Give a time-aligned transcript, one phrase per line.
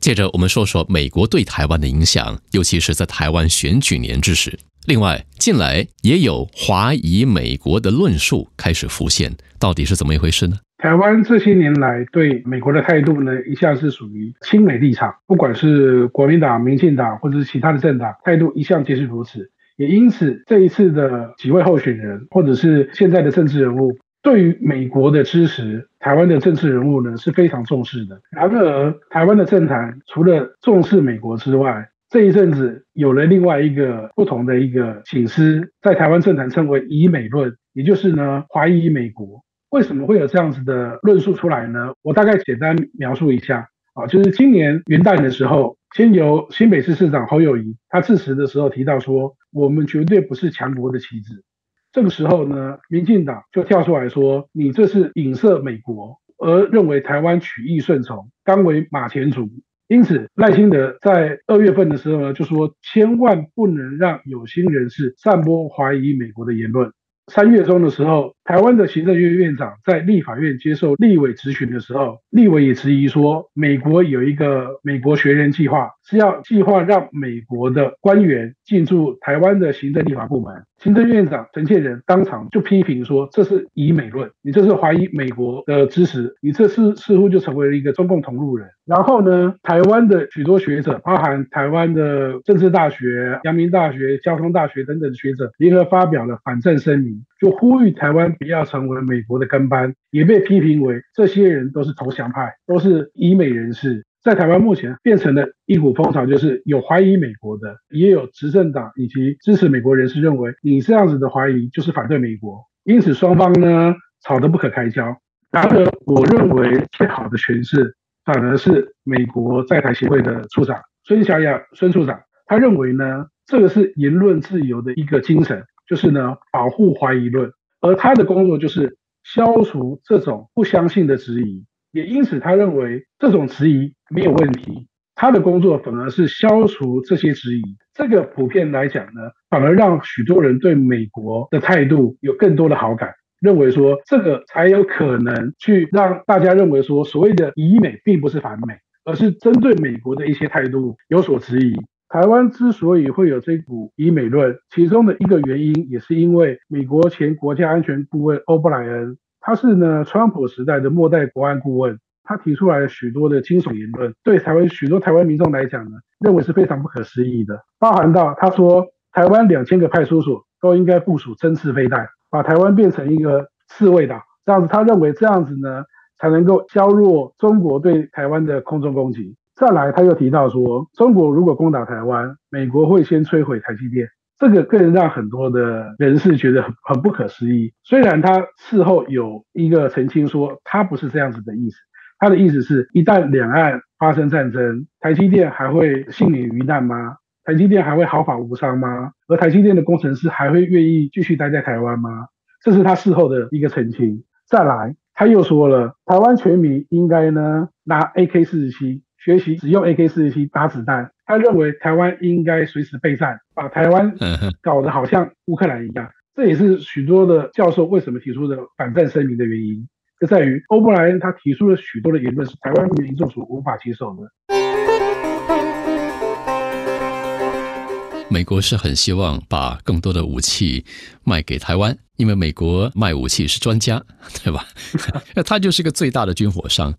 [0.00, 4.58] 接着我们说说美国对台湾的影响，尤其是在台湾选举年之时。
[4.86, 10.56] 另外，近来也有华裔美国的论述开始浮现，到底是怎么一回事呢？
[10.78, 19.50] 台湾这些年来对美国的态度呢，一向是属于亲美立场，不管是国民党、民进党或者是其他的政党，态度一向皆是如此。
[19.76, 28.20] 也因此，这一次的几位候选人或者是现在的政治人物，对于美国的支持，台湾的政治人物呢是非常重视的。
[28.30, 39.42] 然而，台湾的政坛除了重视美国之外，这一阵子有了另外一个不同的一个醒思，在台湾政坛称为“以美论”，也就是呢怀疑美国。
[39.70, 41.92] 为什么会有这样子的论述出来呢？
[42.02, 51.44] 我大概简单描述一下啊，就是今年元旦的时候，先由新北市市长侯友谊他致辞的时候提到说，我们绝对不是强国的棋子。
[51.92, 59.48] 这个时候呢，民进党就跳出来说，你这是影射美国，而认为台湾曲意顺从，甘为马前卒。
[59.88, 66.92] 因此，赖清德在二月份的时候呢，就说千万不能让有心人士散播怀疑美国的言论。
[67.26, 80.52] 三月中的时候，台湾的行政院院长在立法院接受立委质询的时候，立委也质疑说，美国有一个美国学人计划，是要计划让美国的官员进驻台湾的行政立法部门。
[80.78, 88.66] 行政院长陈建仁当场就批评说，这是以美论，你这是怀疑美国的支持，你这是似乎就成为了一个中共同路人。
[88.86, 104.02] 然后呢，台湾的许多学者，包含台湾的政治大学、阳明大学、交通大学等等的学者，联合发表了反战声明，就呼吁台湾不要成为美国的跟班，也被批评为这些人都是投降派，都是以美人士。
[104.22, 115.04] 在台湾目前变成了一股风潮，就是有怀疑美国的，也有执政党以及支持美国人士认为你这样子的怀疑就是反对美国，因此双方呢吵得不可开交。
[115.50, 127.50] 然而，我认为最好的诠释反而是美国在台协会的处长孙小雅孙处长，他认为呢这个是言论自由的一个精神，就是呢保护怀疑论，
[127.80, 131.64] 而他的工作就是消除这种不相信的质疑。
[131.92, 134.86] 也因此，他认为这种质疑没有问题，
[135.16, 137.62] 他的工作反而是消除这些质疑。
[137.92, 148.74] 这个普遍来讲呢，反而让许多人对美国的态度有更多的好感，认为说这个才有可能去让大家认为说，所谓的以美并不是反美，
[149.04, 151.74] 而是针对美国的一些态度有所质疑。
[152.10, 159.16] 台湾之所以会有这股以美论，其中的一个原因也是因为美国前国家安全顾问欧布莱恩。
[159.38, 175.84] 他是呢，川普时代的末代国安顾问，他提出来了许多的惊悚言论，对台湾许多台湾民众来讲呢，认为是非常不可思议的，包含到他说台湾两千个派出所都应该部署针刺飞弹，把台湾变成一个刺猬岛，这样子他认为这样子呢
[176.18, 179.36] 才能够削弱中国对台湾的空中攻击。
[179.60, 184.08] 再来，他又提到说，中国如果攻打台湾，美国会先摧毁台积电。
[184.38, 187.74] 这个更让很多的人士觉得很很不可思议。
[187.84, 191.76] 虽然他事后有一个澄清说，他不是这样子的意思，
[192.18, 197.16] 他的意思是一旦两岸发生战争，台积电还会幸免于难吗？
[197.44, 199.12] 台积电还会毫发无伤吗？
[199.28, 202.28] 而台积电的工程师还会愿意继续待在台湾吗？
[202.64, 204.24] 这是他事后的一个澄清。
[204.48, 211.10] 再来，他又说了，台湾全民应该呢拿 AK 四十七学习使用 AK 四十七打子弹。
[211.24, 214.12] 他认为台湾应该随时备战，把台湾
[214.60, 216.10] 搞得好像乌克兰一样。
[216.34, 219.86] 这也是许多的教授为什么提出的反战声明的原因，
[220.20, 224.22] 就在于欧布莱恩他提出了许多的言论是台湾民众所无法接受的。
[228.32, 230.84] 美国是很希望把更多的武器
[231.24, 234.00] 卖给台湾，因为美国卖武器是专家，
[234.44, 234.64] 对吧？
[235.44, 236.94] 他就是个最大的军火商，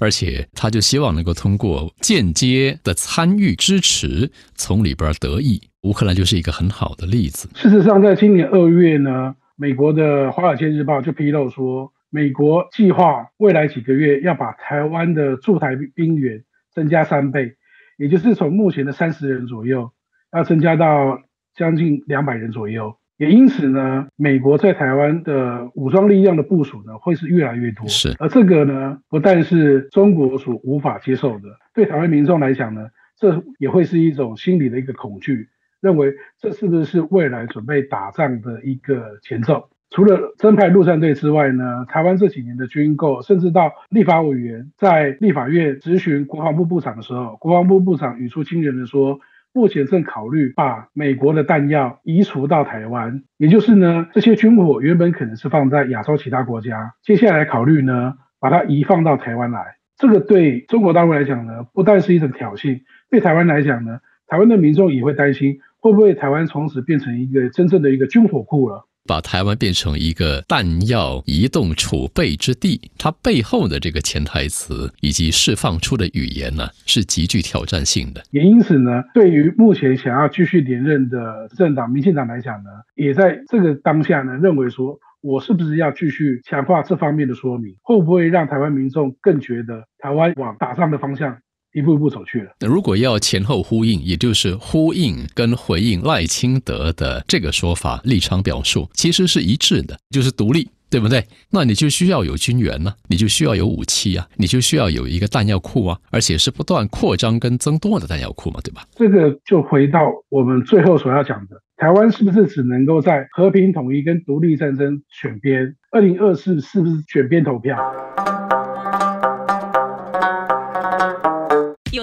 [0.00, 5.62] 而且他就希望能够通过间接的参与支持，从里边得益。
[5.82, 7.48] 乌克兰就是一个很好的例子。
[7.54, 16.42] 事实上，在今年二月呢，美国的《华尔街日报》就披露说，美国计划未来几个月要把台湾的驻台兵员
[16.74, 17.54] 增加三倍，
[17.98, 19.92] 也就是从目前的三十人左右。
[20.32, 21.20] 要增加到
[21.54, 27.86] 将近两百人左右，也因此呢，美国在台湾的武装力量的部署呢，会是越来越多。
[27.86, 35.48] 是，而这个呢，不但是中国所无法接受的，对台湾民众来讲呢，这也会是一种心理的一个恐惧，
[35.80, 39.68] 认为这是不是未来准备打仗的一个前奏？
[39.90, 49.20] 除了增派陆战队之外呢，台湾这几年的军购，甚至到立法委员在立法院质询国防部部长的时候，国防部部长语出惊人的说，
[49.54, 59.76] 目前正考虑把美国的弹药移除到台湾，也就是呢，这些军火原本可能是放在亚洲其他国家，接下来考虑呢，把它移放到台湾来。
[59.96, 68.86] 这个对中国大陆来讲呢，不但是一种挑衅，对台湾来讲呢，台湾的民众也会担心，会不会台湾从此变成一个真正的一个军火库了？
[69.06, 78.22] 把台湾变成一个弹药移动储备之地，它背后的这个潜台词以及释放出的语言呢，是极具挑战性的。
[78.30, 91.38] 也因此呢，对于目前想要继续连任的政党民进党来讲呢，也在这个当下呢，认为说我是不是要继续强化这方面的说明，会不会让台湾民众更觉得台湾往打仗的方向？
[91.72, 92.50] 一步一步走去了。
[92.60, 101.24] 那如果要前后呼应，也就是呼应跟回应赖清德的这个说法立场表述，其实是一致的，就是独立，对不对？
[101.50, 108.86] 那你就需要有军援呢，你就需要有武器啊，你就需要有一个弹药库啊，而且是不断扩张跟增多的弹药库嘛，对吧？
[108.94, 115.74] 这个就回到我们最后所要讲的，台湾是不是只能够在和平统一跟独立战争选边？
[115.90, 117.76] 二零二四是不是选边投票？